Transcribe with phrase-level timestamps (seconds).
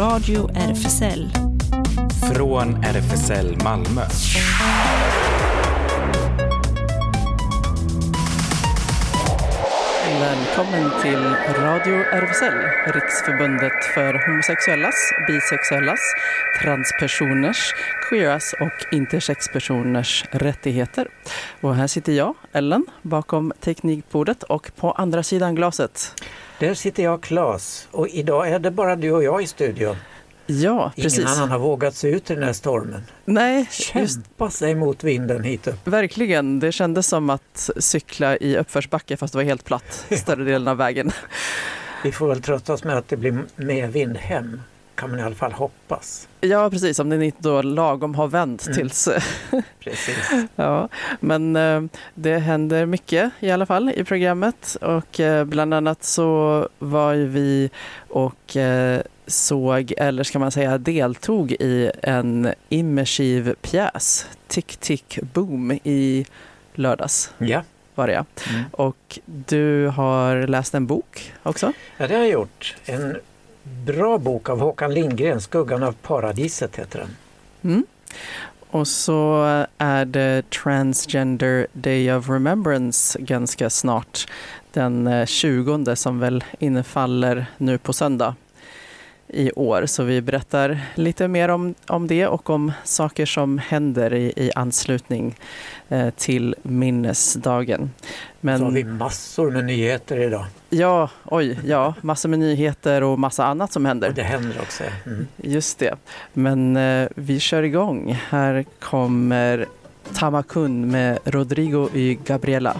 [0.00, 1.28] Radio RFSL.
[2.34, 4.02] Från RFSL Malmö.
[10.20, 11.24] Välkommen till
[11.64, 12.54] Radio RFSL,
[12.86, 16.00] Riksförbundet för homosexuellas, bisexuellas,
[16.62, 17.74] transpersoners,
[18.10, 21.08] queeras och intersexpersoners rättigheter.
[21.60, 26.14] Och här sitter jag, Ellen, bakom teknikbordet och på andra sidan glaset.
[26.58, 29.96] Där sitter jag, Claes, och idag är det bara du och jag i studion.
[30.50, 31.18] Ja, precis.
[31.18, 33.02] Ingen annan har vågat sig ut i den här stormen.
[33.24, 33.82] Nej, just
[34.14, 35.88] Kämpa sig mot vinden hit upp.
[35.88, 36.60] verkligen.
[36.60, 40.76] Det kändes som att cykla i uppförsbacke fast det var helt platt större delen av
[40.76, 41.10] vägen.
[42.04, 44.60] Vi får väl trösta oss med att det blir mer vind hem,
[44.94, 46.28] kan man i alla fall hoppas.
[46.40, 46.98] Ja, precis.
[46.98, 48.78] Om den inte då lagom har vänt Mm.
[48.78, 49.08] tills
[49.80, 50.30] Precis.
[50.56, 50.88] Ja,
[51.20, 51.82] men eh,
[52.14, 57.26] det händer mycket i alla fall i programmet och eh, bland annat så var ju
[57.26, 57.70] vi
[58.08, 59.00] och eh,
[59.30, 66.26] såg, eller ska man säga deltog i en immersiv pjäs, Tick Tick Boom, i
[66.74, 67.62] lördags Ja.
[67.94, 68.24] var det ja.
[68.50, 68.62] Mm.
[68.72, 71.72] Och du har läst en bok också?
[71.98, 72.76] ja, det har jag gjort.
[72.84, 73.16] En
[73.86, 77.16] bra bok av Håkan Lindgren, Skuggan av paradiset heter den.
[77.72, 77.84] Mm.
[78.70, 79.42] Och så
[79.78, 84.26] är det Transgender Day of Remembrance ganska snart.
[84.72, 88.34] Den eh, 20 som väl infaller nu på söndag
[89.32, 89.86] i år.
[89.86, 94.50] Så vi berättar lite mer om, om det och om saker som händer i, i
[94.54, 95.36] anslutning
[95.88, 97.90] eh, till minnesdagen.
[98.40, 100.44] Så har Men vi massor med nyheter idag.
[100.70, 104.08] ja, oj, ja, massor med nyheter och massa annat som händer.
[104.08, 104.84] Och det händer också.
[105.06, 105.26] Mm.
[105.36, 105.94] Just det.
[106.32, 108.18] Men eh, vi kör igång.
[108.28, 109.66] Här kommer
[110.14, 112.76] Tamakun med Rodrigo y Gabriela.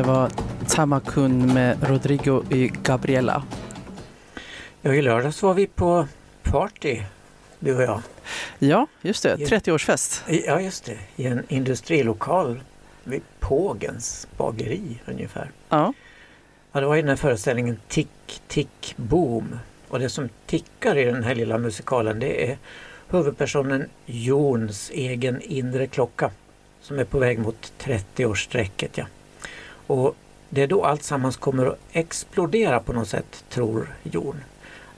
[0.00, 0.30] Det var
[0.68, 3.42] Tamakun med Rodrigo y Gabriela.
[4.82, 6.06] Ja, I lördags var vi på
[6.42, 7.02] party,
[7.58, 8.02] du och jag.
[8.58, 9.36] Ja, just det.
[9.38, 9.46] Ja.
[9.46, 10.22] 30-årsfest.
[10.30, 10.98] I- Ja, just det.
[11.16, 12.60] I en industrilokal
[13.04, 15.50] vid Pågens bageri ungefär.
[15.68, 15.92] Ja,
[16.72, 19.58] Ja, det var i den här föreställningen Tick, tick, boom.
[19.88, 22.58] Och det som tickar i den här lilla musikalen det är
[23.10, 26.30] huvudpersonen Jons egen inre klocka
[26.82, 28.88] som är på väg mot 30-årsstrecket.
[28.94, 29.04] Ja.
[29.90, 30.16] Och
[30.48, 34.36] det är då allt sammans kommer att explodera på något sätt, tror Jon.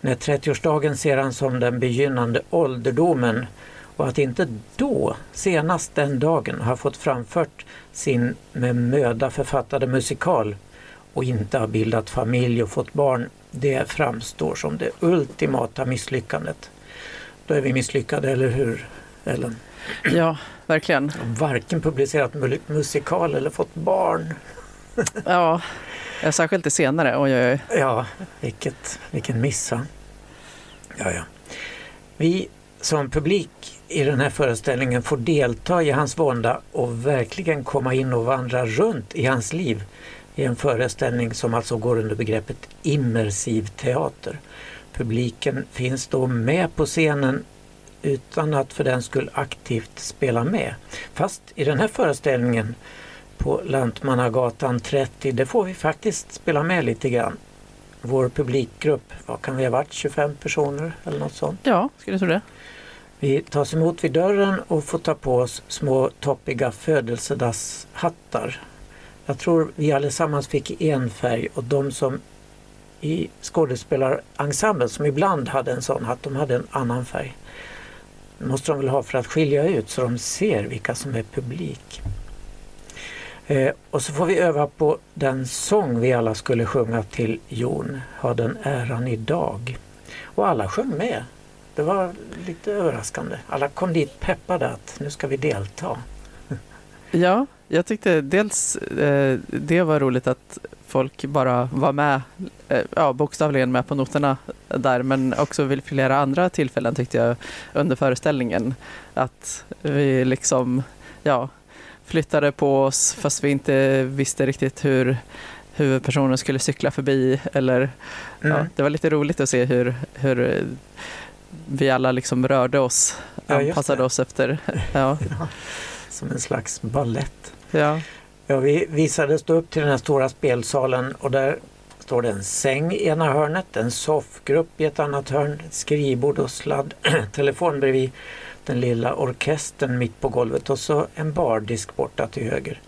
[0.01, 3.47] När 30-årsdagen ser han som den begynnande ålderdomen
[3.97, 10.57] och att inte då, senast den dagen, har fått framfört sin med möda författade musikal
[11.13, 16.71] och inte har bildat familj och fått barn, det framstår som det ultimata misslyckandet.
[17.47, 18.89] Då är vi misslyckade, eller hur
[19.25, 19.57] Ellen?
[20.13, 20.37] ja
[20.67, 21.13] verkligen.
[21.39, 24.35] Varken publicerat mu- musikal eller fått barn.
[25.25, 25.61] Ja,
[26.23, 27.19] eh, särskilt det senare.
[27.19, 27.79] Oj, oj, oj.
[27.79, 28.07] Ja,
[28.41, 29.87] vilket, vilken miss va?
[30.97, 31.23] Ja, ja.
[32.17, 32.49] Vi
[32.81, 38.13] som publik i den här föreställningen får delta i hans vånda och verkligen komma in
[38.13, 39.85] och vandra runt i hans liv
[40.35, 44.39] i en föreställning som alltså går under begreppet immersiv teater.
[44.93, 47.45] Publiken finns då med på scenen
[48.03, 50.75] utan att för den skull aktivt spela med.
[51.15, 52.75] Fast i den här föreställningen
[53.43, 57.37] på Lantmannagatan 30, det får vi faktiskt spela med lite grann.
[58.03, 61.61] Vår publikgrupp, vad kan vi ha varit, 25 personer eller något sånt.
[61.63, 62.41] Ja, skulle du tro det?
[63.21, 68.61] Vi tas emot vid dörren och får ta på oss små toppiga födelsedagshattar.
[69.27, 72.21] Jag tror vi allesammans fick en färg och de som
[73.01, 77.37] i skådespelarensemblen som ibland hade en sån hatt, de hade en annan färg.
[78.39, 81.23] Det måste de väl ha för att skilja ut så de ser vilka som är
[81.23, 82.03] publik.
[83.47, 88.01] Eh, och så får vi öva på den sång vi alla skulle sjunga till Jon,
[88.21, 89.79] Ha den äran idag.
[90.25, 91.25] Och alla sjöng med.
[91.75, 92.13] Det var
[92.47, 93.37] lite överraskande.
[93.49, 95.99] Alla kom dit peppade att nu ska vi delta.
[97.15, 102.21] Ja, jag tyckte dels eh, det var roligt att folk bara var med,
[102.69, 104.37] eh, ja, bokstavligen med på noterna
[104.69, 107.37] där, men också vid flera andra tillfällen tyckte jag
[107.73, 108.75] under föreställningen
[109.15, 110.83] att vi liksom,
[111.23, 111.49] ja,
[112.05, 115.17] flyttade på oss fast vi inte visste riktigt hur
[115.75, 117.91] huvudpersonen skulle cykla förbi eller
[118.45, 118.57] Mm.
[118.57, 120.65] ja, det var lite roligt att se hur, hur
[121.67, 123.17] vi alla liksom rörde oss,
[123.47, 124.59] Ja, anpassade oss efter,
[124.93, 125.19] ja,
[126.11, 127.53] Som en slags ballett.
[127.71, 128.01] ja,
[128.47, 131.59] Ja, vi visades då upp till den här stora spelsalen och där
[131.99, 136.39] står det en säng i ena hörnet, en soffgrupp i ett annat hörn, ett skrivbord
[136.39, 136.95] och sladd,
[137.33, 138.11] telefon bredvid,
[138.67, 142.81] den lilla orkestern mitt på golvet och så en bardisk borta till höger.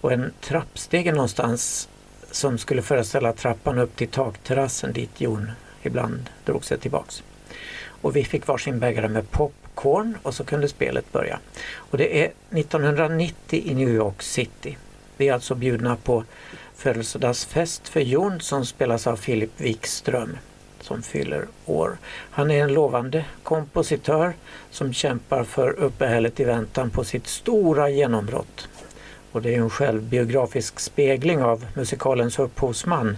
[0.00, 1.88] Och en trappstege någonstans
[2.30, 5.50] som skulle föreställa trappan upp till takterrassen dit Jon
[5.82, 7.22] ibland drog sig tillbaks.
[7.84, 11.38] Och vi fick varsin bägare med popcorn och så kunde spelet börja.
[11.74, 14.76] Och det är 1990 i New York City.
[15.16, 16.24] Vi är alltså bjudna på
[16.74, 20.38] födelsedagsfest för Jon som spelas av Philip Wikström
[20.82, 21.96] som fyller år.
[22.30, 24.32] Han är en lovande kompositör
[24.70, 28.68] som kämpar för uppehället i väntan på sitt stora genombrott.
[29.32, 33.16] Och det är en självbiografisk spegling av musikalens upphovsman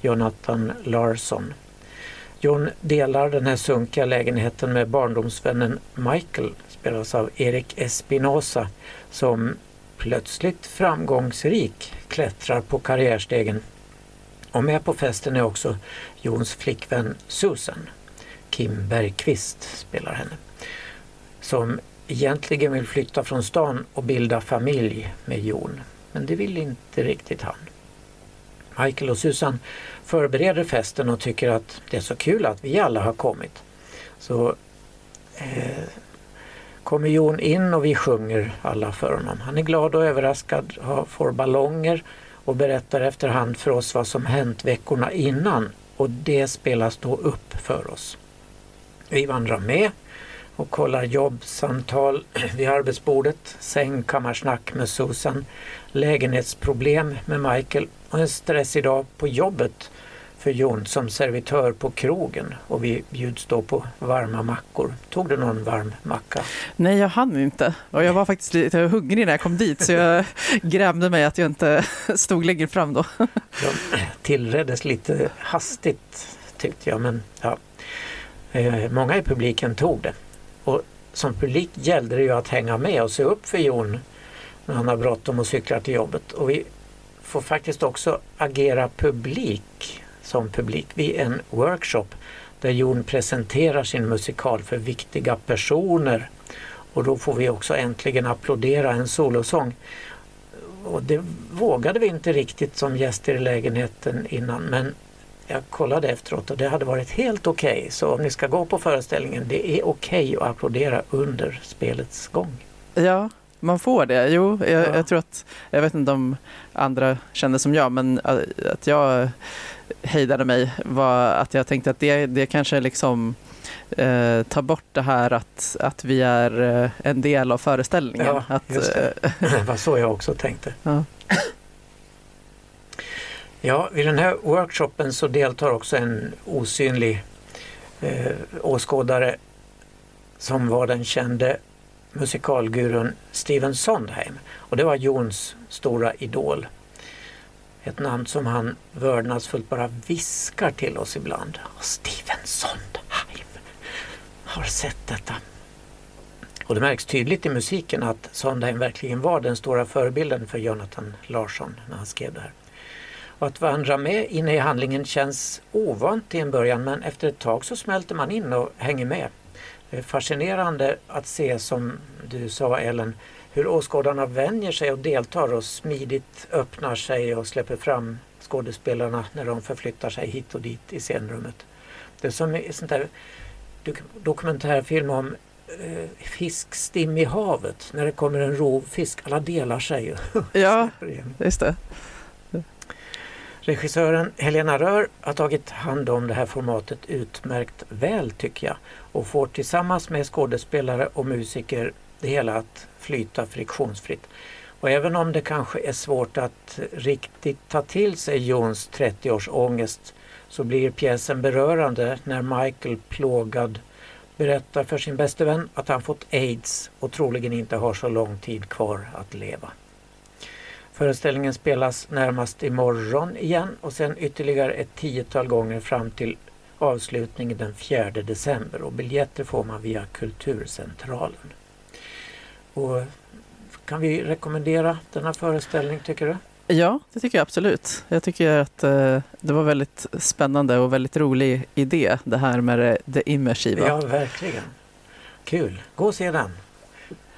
[0.00, 1.54] Jonathan Larsson.
[2.40, 8.68] John delar den här sunkiga lägenheten med barndomsvännen Michael, spelas av Erik Espinosa,
[9.10, 9.56] som
[9.96, 13.60] plötsligt framgångsrik klättrar på karriärstegen.
[14.52, 15.76] Och med på festen är också
[16.26, 17.88] Jons flickvän Susan.
[18.50, 20.30] Kim Bergqvist spelar henne.
[21.40, 25.80] Som egentligen vill flytta från stan och bilda familj med Jon.
[26.12, 27.56] Men det vill inte riktigt han.
[28.78, 29.58] Michael och Susan
[30.04, 33.62] förbereder festen och tycker att det är så kul att vi alla har kommit.
[34.18, 34.54] Så
[35.36, 35.84] eh,
[36.82, 39.40] kommer Jon in och vi sjunger alla för honom.
[39.40, 40.74] Han är glad och överraskad,
[41.08, 42.04] får ballonger
[42.44, 47.54] och berättar efterhand för oss vad som hänt veckorna innan och det spelas då upp
[47.62, 48.18] för oss.
[49.08, 49.90] Vi vandrar med
[50.56, 52.24] och kollar jobbsamtal
[52.56, 55.44] vid arbetsbordet, sängkammarsnack med Susan,
[55.92, 59.90] lägenhetsproblem med Michael och en stressig dag på jobbet
[60.38, 64.94] för Jon som servitör på krogen och vi bjuds då på varma mackor.
[65.10, 66.42] Tog du någon varm macka?
[66.76, 67.74] Nej, jag hann inte.
[67.90, 70.24] Och jag var faktiskt lite hungrig när jag kom dit så jag
[70.62, 71.84] grämde mig att jag inte
[72.14, 73.04] stod längre fram då.
[73.18, 77.58] De tillreddes lite hastigt tyckte jag, men ja.
[78.52, 80.12] Eh, många i publiken tog det.
[80.64, 83.98] Och som publik gällde det ju att hänga med och se upp för Jon
[84.66, 86.32] när han har bråttom och cyklar till jobbet.
[86.32, 86.64] Och vi
[87.22, 92.06] får faktiskt också agera publik som publik vid en workshop
[92.60, 96.30] där Jon presenterar sin musikal för viktiga personer.
[96.92, 99.74] Och då får vi också äntligen applådera en solosång.
[100.84, 104.94] Och det vågade vi inte riktigt som gäster i lägenheten innan men
[105.46, 107.78] jag kollade efteråt och det hade varit helt okej.
[107.78, 107.90] Okay.
[107.90, 112.28] Så om ni ska gå på föreställningen, det är okej okay att applådera under spelets
[112.28, 112.52] gång.
[112.94, 113.30] Ja,
[113.60, 114.28] man får det.
[114.28, 114.96] Jo, jag, ja.
[114.96, 116.36] jag, tror att, jag vet inte om
[116.72, 118.20] andra kände som jag, men
[118.72, 119.28] att jag
[120.02, 123.34] hejdade mig var att jag tänkte att det, det kanske liksom
[123.90, 128.26] eh, tar bort det här att, att vi är eh, en del av föreställningen.
[128.26, 129.12] Ja, att, just det.
[129.22, 130.74] Eh, det var så jag också tänkte.
[130.82, 131.04] Ja.
[133.60, 137.24] Ja, vid den här workshopen så deltar också en osynlig
[138.00, 139.36] eh, åskådare
[140.38, 141.56] som var den kände
[142.12, 144.38] musikalgurun Steven Sondheim.
[144.48, 146.66] Och det var Jons stora idol.
[147.86, 151.58] Ett namn som han vördnadsfullt bara viskar till oss ibland.
[151.80, 153.46] Steven Sondheim
[154.44, 155.34] har sett detta.
[156.66, 161.14] Och det märks tydligt i musiken att Sondheim verkligen var den stora förebilden för Jonathan
[161.26, 162.52] Larsson när han skrev det här.
[163.38, 167.38] Och att vandra med inne i handlingen känns ovant i en början men efter ett
[167.38, 169.28] tag så smälter man in och hänger med.
[169.90, 173.14] Det är fascinerande att se som du sa Ellen
[173.56, 179.44] hur åskådarna vänjer sig och deltar och smidigt öppnar sig och släpper fram skådespelarna när
[179.44, 181.66] de förflyttar sig hit och dit i scenrummet.
[182.20, 183.08] Det är som en sån där
[184.22, 185.36] dokumentärfilm om
[185.80, 187.90] eh, fiskstim i havet.
[187.94, 190.14] När det kommer en rovfisk, alla delar sig.
[190.52, 190.88] ja,
[191.38, 191.76] just det.
[193.60, 198.76] Regissören Helena Rör har tagit hand om det här formatet utmärkt väl tycker jag
[199.12, 201.92] och får tillsammans med skådespelare och musiker
[202.26, 204.26] det hela att flyta friktionsfritt.
[204.80, 210.14] Och även om det kanske är svårt att riktigt ta till sig Jons 30-års ångest
[210.48, 213.80] så blir pjäsen berörande när Michael plågad
[214.36, 218.38] berättar för sin bäste vän att han fått aids och troligen inte har så lång
[218.38, 219.70] tid kvar att leva.
[220.92, 226.36] Föreställningen spelas närmast imorgon igen och sen ytterligare ett tiotal gånger fram till
[226.78, 231.52] avslutningen den 4 december och biljetter får man via Kulturcentralen.
[232.76, 233.02] Och
[233.84, 236.36] kan vi rekommendera denna föreställning tycker du?
[236.74, 238.04] Ja, det tycker jag absolut.
[238.08, 242.78] Jag tycker att eh, det var väldigt spännande och väldigt rolig idé det här med
[242.78, 243.86] det, det immersiva.
[243.86, 244.62] Ja, verkligen.
[245.44, 245.82] Kul.
[245.94, 246.50] Gå och se den.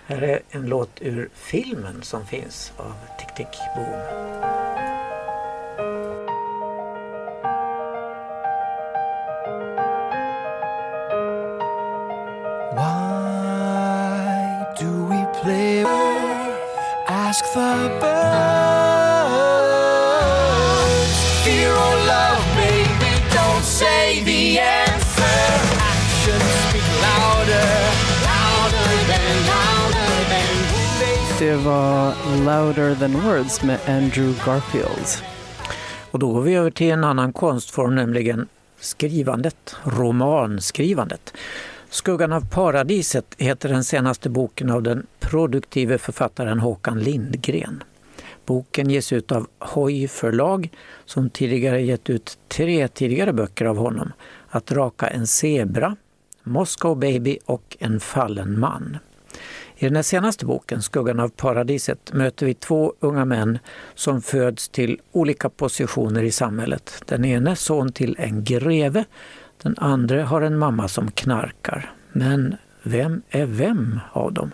[0.07, 4.58] Här är en låt ur filmen som finns av Tick Tick Boom.
[17.09, 18.69] Ask the birds.
[21.45, 25.40] Fear or love, baby, don't say the answer.
[25.93, 27.71] Actions speak louder,
[28.28, 31.38] louder than, louder than.
[31.38, 32.14] Det var
[32.45, 35.09] Louder than Words med Andrew Garfield.
[36.11, 38.49] Och då går vi över till en annan konstform, nämligen
[38.81, 41.35] skrivandet, romanskrivandet.
[41.90, 47.83] Skuggan av paradiset heter den senaste boken av den produktive författaren Håkan Lindgren.
[48.47, 50.71] Boken ges ut av Hoj förlag
[51.04, 54.12] som tidigare gett ut tre tidigare böcker av honom.
[54.49, 55.97] Att raka en zebra,
[56.42, 58.99] Moscow Baby och En fallen man.
[59.76, 63.59] I den här senaste boken, Skuggan av paradiset, möter vi två unga män
[63.95, 67.02] som föds till olika positioner i samhället.
[67.07, 69.04] Den ene son till en greve,
[69.62, 71.93] den andra har en mamma som knarkar.
[72.12, 74.50] Men vem är vem av dem?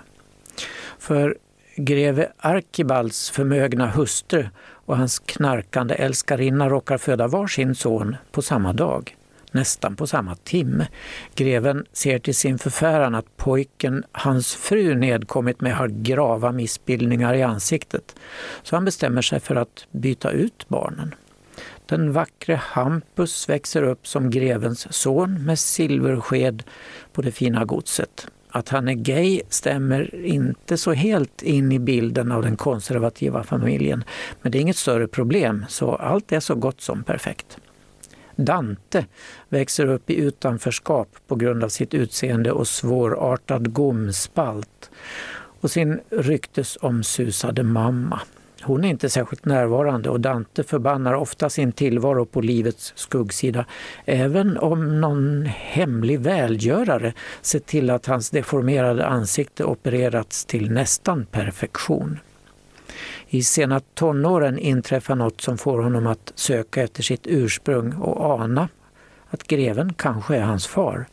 [0.99, 1.37] För
[1.77, 4.49] greve Arkibalds förmögna hustru
[4.87, 9.17] och hans knarkande älskarinna råkar föda var sin son på samma dag,
[9.51, 10.87] nästan på samma timme.
[11.35, 17.43] Greven ser till sin förfäran att pojken hans fru nedkommit med har grava missbildningar i
[17.43, 18.17] ansiktet,
[18.63, 21.15] så han bestämmer sig för att byta ut barnen.
[21.95, 26.63] Den vackre Hampus växer upp som grevens son med silversked
[27.13, 28.27] på det fina godset.
[28.49, 34.05] Att han är gay stämmer inte så helt in i bilden av den konservativa familjen.
[34.43, 37.59] Men det är inget större problem, så allt är så gott som perfekt.
[38.37, 39.07] Dante
[39.49, 44.91] växer upp i utanförskap på grund av sitt utseende och svårartad gomspalt
[45.61, 48.21] och sin ryktesomsusade mamma.
[48.67, 53.65] Hon är inte särskilt närvarande och Dante förbannar ofta sin tillvaro på livets skuggsida,
[54.05, 62.19] även om någon hemlig välgörare sett till att hans deformerade ansikte opererats till nästan perfektion.
[63.29, 68.69] I sena tonåren inträffar något som får honom att söka efter sitt ursprung och ana
[69.31, 71.07] att greven kanske är hans far.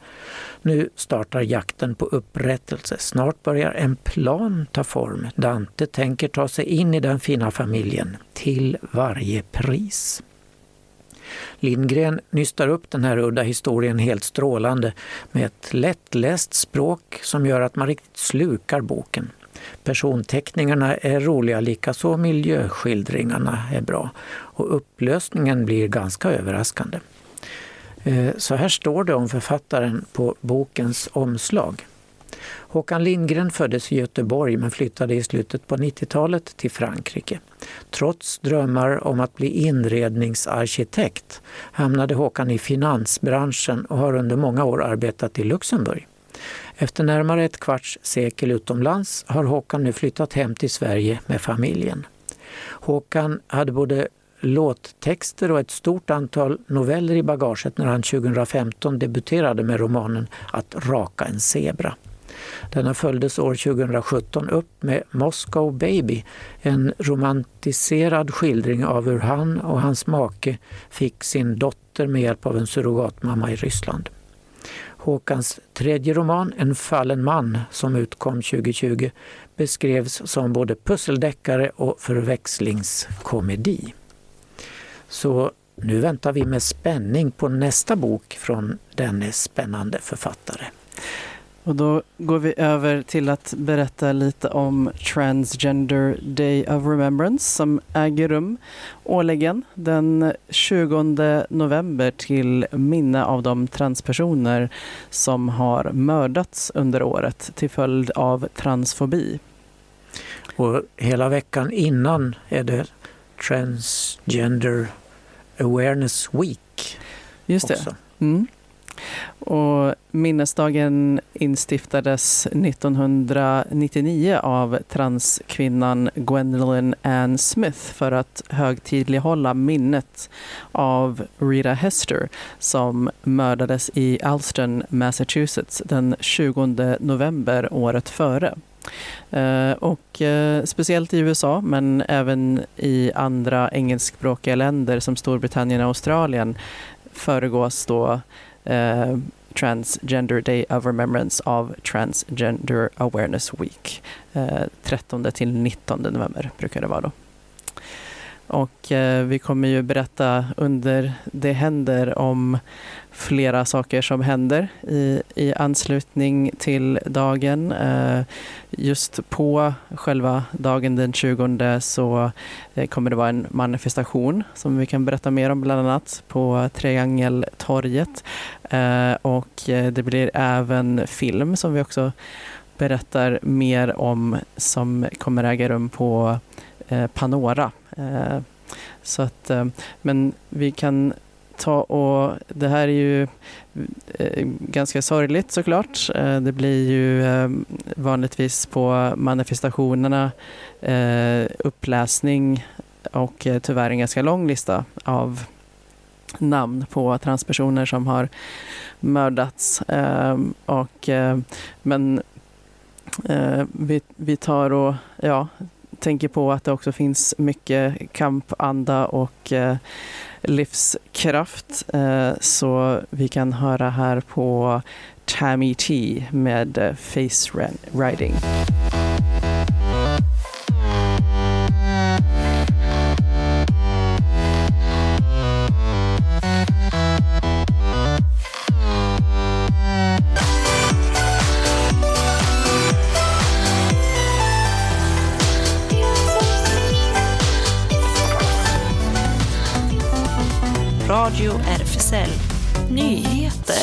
[0.61, 2.95] Nu startar jakten på upprättelse.
[2.99, 5.27] Snart börjar en plan ta form.
[5.35, 10.23] Dante tänker ta sig in i den fina familjen till varje pris.
[11.59, 14.93] Lindgren nystar upp den här udda historien helt strålande
[15.31, 19.31] med ett lättläst språk som gör att man riktigt slukar boken.
[19.83, 24.09] Personteckningarna är roliga, likaså miljöskildringarna är bra.
[24.31, 26.99] Och upplösningen blir ganska överraskande.
[28.03, 31.85] Eh, så här står det om författaren på bokens omslag.
[32.57, 37.39] Håkan Lindgren föddes i Göteborg men flyttade i slutet på 90-talet till Frankrike.
[37.89, 44.83] Trots drömmar om att bli inredningsarkitekt hamnade Håkan i finansbranschen och har under många år
[44.83, 46.07] arbetat i Luxemburg.
[46.75, 52.05] Efter närmare ett kvarts sekel utomlands har Håkan nu flyttat hem till Sverige med familjen.
[52.69, 54.07] Håkan hade både
[54.41, 60.75] låttexter och ett stort antal noveller i bagaget när han 2015 debuterade med romanen Att
[60.75, 61.95] raka en zebra.
[62.73, 66.25] Denna följdes år 2017 upp med Moscow Baby,
[66.61, 70.57] en romantiserad skildring av hur han och hans make
[70.89, 74.09] fick sin dotter med hjälp av en surrogatmamma i Ryssland.
[74.97, 79.09] Håkans tredje roman, En fallen man, som utkom 2020,
[79.55, 83.93] beskrevs som både pusseldeckare och förväxlingskomedi.
[85.11, 90.65] Så nu väntar vi med spänning på nästa bok från denne spännande författare.
[91.63, 97.81] Och då går vi över till att berätta lite om Transgender Day of Remembrance som
[97.93, 98.57] äger rum
[99.03, 104.69] årligen den 20 november till minne av de transpersoner
[105.09, 109.39] som har mördats under året till följd av transfobi.
[110.55, 112.85] Och hela veckan innan är det
[113.47, 114.87] Transgender
[115.59, 116.97] Awareness Week.
[117.45, 117.73] Just det.
[117.73, 117.95] Också.
[118.19, 118.47] Mm.
[119.39, 130.29] Och minnesdagen instiftades 1999 av transkvinnan Gwendolyn Ann Smith för att högtidlighålla minnet
[130.71, 132.29] av Rita Hester
[132.59, 138.55] som mördades i Alston, Massachusetts den 20 november året före.
[139.31, 145.87] Eh, och eh, speciellt i USA, men även i andra engelskspråkiga länder som Storbritannien och
[145.87, 146.57] Australien
[147.13, 148.21] föregås då
[148.63, 149.17] eh,
[149.59, 154.03] Transgender Day of Remembrance av Transgender Awareness Week.
[154.33, 157.11] Eh, 13 till 19 november brukar det vara då.
[158.51, 162.57] Och eh, vi kommer ju berätta under Det händer om
[163.11, 167.71] flera saker som händer i, i anslutning till dagen.
[167.71, 168.21] Eh,
[168.69, 172.31] just på själva dagen den 20 så
[172.73, 176.69] eh, kommer det vara en manifestation som vi kan berätta mer om bland annat på
[176.73, 178.23] Triangeltorget.
[178.63, 182.11] Eh, och eh, det blir även film som vi också
[182.77, 186.39] berättar mer om som kommer äga rum på
[186.87, 187.71] eh, Panora.
[187.97, 188.39] Eh,
[189.01, 189.65] så att, eh,
[190.01, 191.13] men vi kan
[191.57, 193.27] ta och det här är ju
[194.13, 196.09] eh, ganska sorgligt såklart.
[196.41, 197.23] Det blir ju
[197.95, 200.31] vanligtvis på manifestationerna
[201.59, 202.65] uppläsning
[203.11, 205.43] och tyvärr en ganska lång lista av
[206.37, 208.29] namn på transpersoner som har
[208.99, 209.83] mördats.
[210.65, 211.09] Och,
[211.81, 212.21] men
[214.15, 215.47] vi, tar och ja,
[215.99, 219.75] tänker på att det också finns mycket kampanda och eh,
[220.41, 221.83] livskraft.
[221.93, 224.81] Eh, så vi kan höra här på
[225.25, 228.33] Tammy T med eh, Face Riding.
[251.21, 252.29] Radio RFSL
[252.91, 253.75] Nyheter.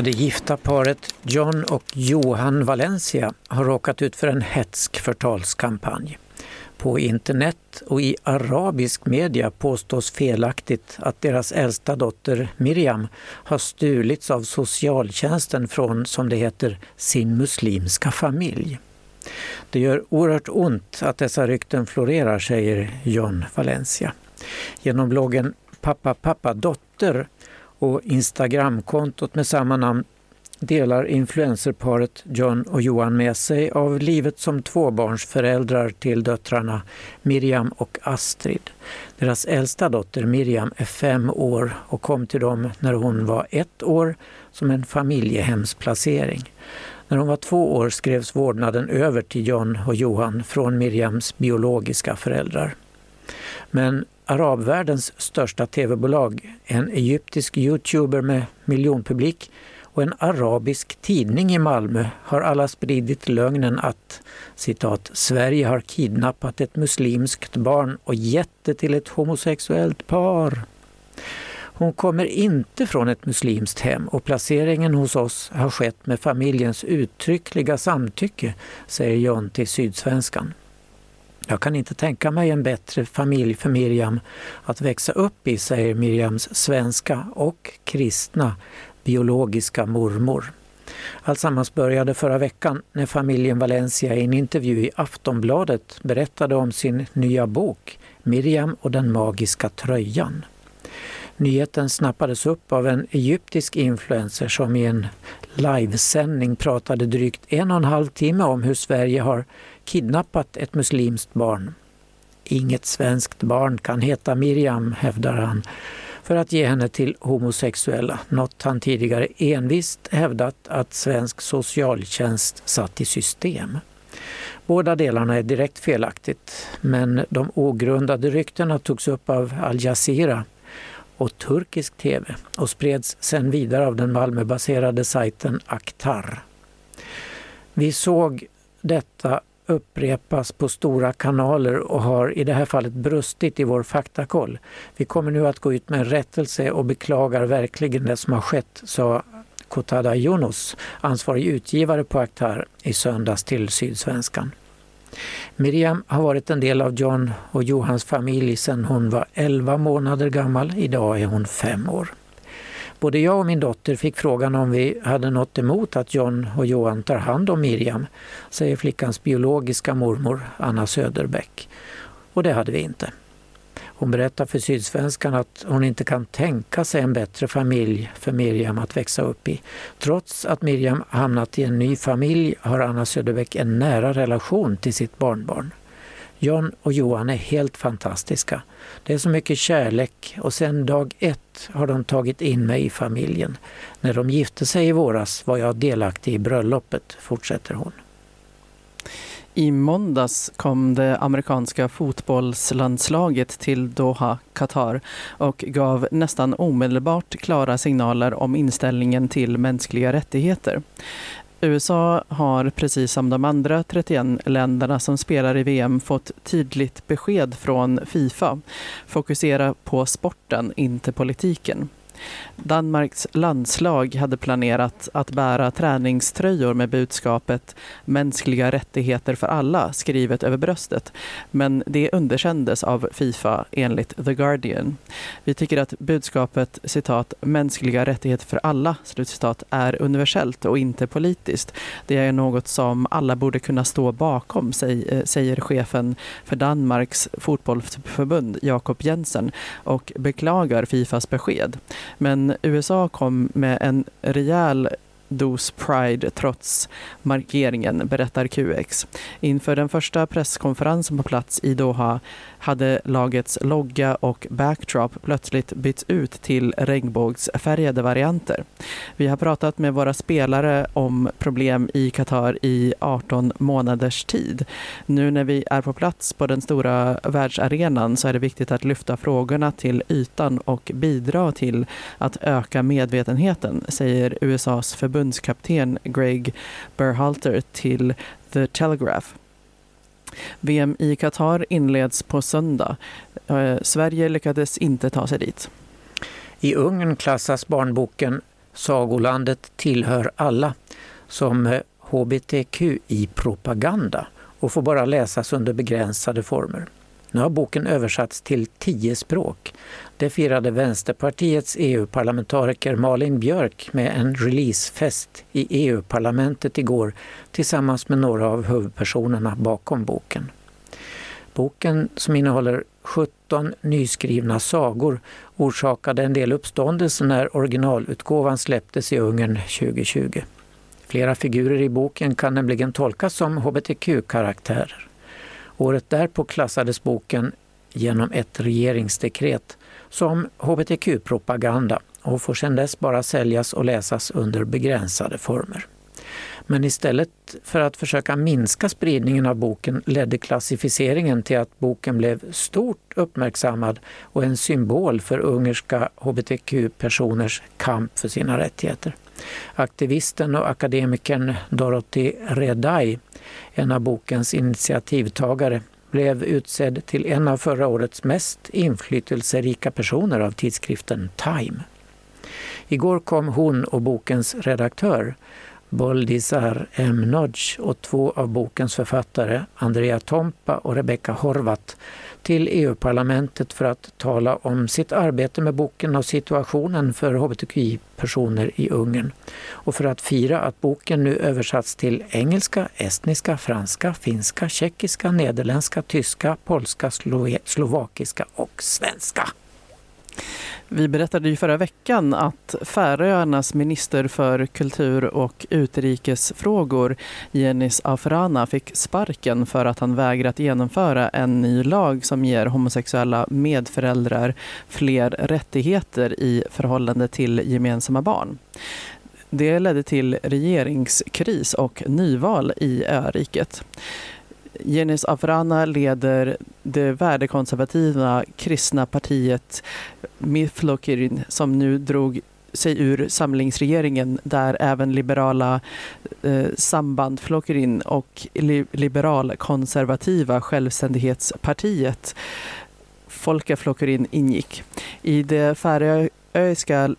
[0.00, 6.18] Det gifta paret John och Johan Valencia har råkat ut för en hetsk förtalskampanj.
[6.78, 14.30] På internet och i arabisk media påstås felaktigt att deras äldsta dotter Miriam har stulits
[14.30, 18.78] av socialtjänsten från, som det heter, sin muslimska familj.
[19.70, 24.12] Det gör oerhört ont att dessa rykten florerar, säger John Valencia.
[24.82, 27.28] Genom bloggen Pappa pappa dotter
[27.78, 30.04] och Instagramkontot med samma namn
[30.60, 36.82] delar influencerparet John och Johan med sig av livet som tvåbarnsföräldrar till döttrarna
[37.22, 38.70] Miriam och Astrid.
[39.18, 43.82] Deras äldsta dotter Miriam är fem år och kom till dem när hon var ett
[43.82, 44.14] år
[44.52, 46.52] som en familjehemsplacering.
[47.10, 52.16] När hon var två år skrevs vårdnaden över till John och Johan från Miriams biologiska
[52.16, 52.74] föräldrar.
[53.70, 59.50] Men arabvärldens största tv-bolag, en egyptisk youtuber med miljonpublik
[59.82, 64.22] och en arabisk tidning i Malmö har alla spridit lögnen att
[64.54, 70.58] citat, Sverige har kidnappat ett muslimskt barn och gett det till ett homosexuellt par.
[71.80, 76.84] Hon kommer inte från ett muslimskt hem och placeringen hos oss har skett med familjens
[76.84, 78.54] uttryckliga samtycke,
[78.86, 80.54] säger John till Sydsvenskan.
[81.46, 84.20] Jag kan inte tänka mig en bättre familj för Miriam
[84.64, 88.56] att växa upp i, säger Miriams svenska och kristna
[89.04, 90.52] biologiska mormor.
[91.22, 97.06] Alltsammans började förra veckan när familjen Valencia i en intervju i Aftonbladet berättade om sin
[97.12, 100.44] nya bok Miriam och den magiska tröjan.
[101.36, 105.06] Nyheten snappades upp av en egyptisk influencer som i en
[105.54, 109.44] livesändning pratade drygt en och en halv timme om hur Sverige har
[109.84, 111.74] kidnappat ett muslimskt barn.
[112.44, 115.62] Inget svenskt barn kan heta Miriam, hävdar han,
[116.22, 123.00] för att ge henne till homosexuella, något han tidigare envist hävdat att svensk socialtjänst satt
[123.00, 123.78] i system.
[124.66, 130.44] Båda delarna är direkt felaktigt, men de ogrundade ryktena togs upp av Al Jazeera
[131.20, 136.42] och turkisk tv och spreds sen vidare av den Malmöbaserade sajten Aktar.
[137.74, 138.46] Vi såg
[138.80, 144.58] detta upprepas på stora kanaler och har i det här fallet brustit i vår faktakoll.
[144.96, 148.40] Vi kommer nu att gå ut med en rättelse och beklagar verkligen det som har
[148.40, 149.22] skett, sa
[149.68, 154.50] Kotada Yunus, ansvarig utgivare på Aktar, i söndags till Sydsvenskan.
[155.56, 160.30] Miriam har varit en del av John och Johans familj sedan hon var 11 månader
[160.30, 160.72] gammal.
[160.76, 162.14] Idag är hon 5 år.
[163.00, 166.66] Både jag och min dotter fick frågan om vi hade något emot att John och
[166.66, 168.06] Johan tar hand om Miriam,
[168.50, 171.68] säger flickans biologiska mormor Anna Söderbäck.
[172.32, 173.12] Och det hade vi inte.
[174.00, 178.78] Hon berättar för Sydsvenskan att hon inte kan tänka sig en bättre familj för Miriam
[178.78, 179.62] att växa upp i.
[179.98, 184.94] Trots att Miriam hamnat i en ny familj har Anna Söderbäck en nära relation till
[184.94, 185.70] sitt barnbarn.
[186.38, 188.62] John och Johan är helt fantastiska.
[189.02, 192.90] Det är så mycket kärlek och sen dag ett har de tagit in mig i
[192.90, 193.56] familjen.
[194.00, 197.92] När de gifte sig i våras var jag delaktig i bröllopet, fortsätter hon.
[199.54, 208.34] I måndags kom det amerikanska fotbollslandslaget till Doha, Qatar och gav nästan omedelbart klara signaler
[208.34, 210.82] om inställningen till mänskliga rättigheter.
[211.60, 217.54] USA har precis som de andra 31 länderna som spelar i VM fått tydligt besked
[217.54, 218.60] från Fifa.
[219.06, 221.88] Fokusera på sporten, inte politiken.
[222.56, 230.56] Danmarks landslag hade planerat att bära träningströjor med budskapet “Mänskliga rättigheter för alla” skrivet över
[230.56, 231.12] bröstet.
[231.50, 234.96] Men det underkändes av Fifa enligt The Guardian.
[235.44, 241.74] Vi tycker att budskapet citat “mänskliga rättigheter för alla” slutcitat, är universellt och inte politiskt.
[242.06, 248.58] Det är något som alla borde kunna stå bakom, eh, säger chefen för Danmarks fotbollsförbund
[248.62, 251.78] Jakob Jensen och beklagar Fifas besked.
[252.18, 254.88] Men USA kom med en rejäl
[255.30, 256.88] dos Pride trots
[257.22, 259.06] markeringen, berättar QX.
[259.40, 262.20] Inför den första presskonferensen på plats i Doha
[262.60, 268.64] hade lagets logga och backdrop plötsligt bytts ut till regnbågsfärgade varianter.
[269.16, 274.64] Vi har pratat med våra spelare om problem i Qatar i 18 månaders tid.
[275.06, 278.84] Nu när vi är på plats på den stora världsarenan så är det viktigt att
[278.84, 281.86] lyfta frågorna till ytan och bidra till
[282.18, 286.54] att öka medvetenheten, säger USAs förbundskapten Greg
[286.96, 288.14] Berhalter till
[288.52, 289.34] The Telegraph.
[290.60, 292.96] VM i Qatar inleds på söndag.
[293.46, 295.70] Eh, Sverige lyckades inte ta sig dit.
[296.60, 298.40] I Ungern klassas barnboken
[298.74, 300.74] Sagolandet tillhör alla
[301.28, 304.26] som eh, hbtqi-propaganda
[304.60, 306.86] och får bara läsas under begränsade former.
[307.32, 309.74] Nu har boken översatts till tio språk.
[310.16, 317.12] Det firade Vänsterpartiets EU-parlamentariker Malin Björk med en releasefest i EU-parlamentet igår
[317.50, 320.50] tillsammans med några av huvudpersonerna bakom boken.
[321.54, 325.20] Boken, som innehåller 17 nyskrivna sagor,
[325.56, 330.42] orsakade en del uppståndelse när originalutgåvan släpptes i Ungern 2020.
[331.06, 335.09] Flera figurer i boken kan nämligen tolkas som hbtq-karaktärer.
[335.80, 337.52] Året därpå klassades boken
[337.92, 339.78] genom ett regeringsdekret
[340.10, 345.86] som hbtq-propaganda och får sedan dess bara säljas och läsas under begränsade former.
[346.66, 347.30] Men istället
[347.64, 354.00] för att försöka minska spridningen av boken ledde klassificeringen till att boken blev stort uppmärksammad
[354.20, 359.16] och en symbol för ungerska hbtq-personers kamp för sina rättigheter.
[359.74, 363.18] Aktivisten och akademikern Dorothy Redai,
[363.74, 370.52] en av bokens initiativtagare, blev utsedd till en av förra årets mest inflytelserika personer av
[370.52, 371.84] tidskriften Time.
[372.88, 375.34] Igår kom hon och bokens redaktör
[375.90, 377.20] Boldizar M.
[377.20, 381.96] Nodge och två av bokens författare, Andrea Tompa och Rebecca Horvath
[382.42, 388.90] till EU-parlamentet för att tala om sitt arbete med boken och situationen för hbtqi-personer i
[388.90, 389.32] Ungern
[389.68, 396.02] och för att fira att boken nu översatts till engelska, estniska, franska, finska, tjeckiska, nederländska,
[396.02, 397.10] tyska, polska,
[397.64, 399.48] slovakiska och svenska.
[400.92, 407.16] Vi berättade ju förra veckan att Färöarnas minister för kultur och utrikesfrågor,
[407.50, 413.46] Jenis Afrana, fick sparken för att han vägrat genomföra en ny lag som ger homosexuella
[413.50, 414.54] medföräldrar
[414.88, 418.58] fler rättigheter i förhållande till gemensamma barn.
[419.50, 423.84] Det ledde till regeringskris och nyval i öriket.
[424.84, 429.82] Jenis Afrana leder det värdekonservativa kristna partiet
[430.38, 432.40] Miflokirin som nu drog
[432.72, 435.80] sig ur samlingsregeringen där även liberala
[436.42, 442.34] eh, samband Flokirin och li, liberalkonservativa självständighetspartiet
[443.26, 444.82] Folkaflokirin ingick.
[445.22, 447.14] I det färöiska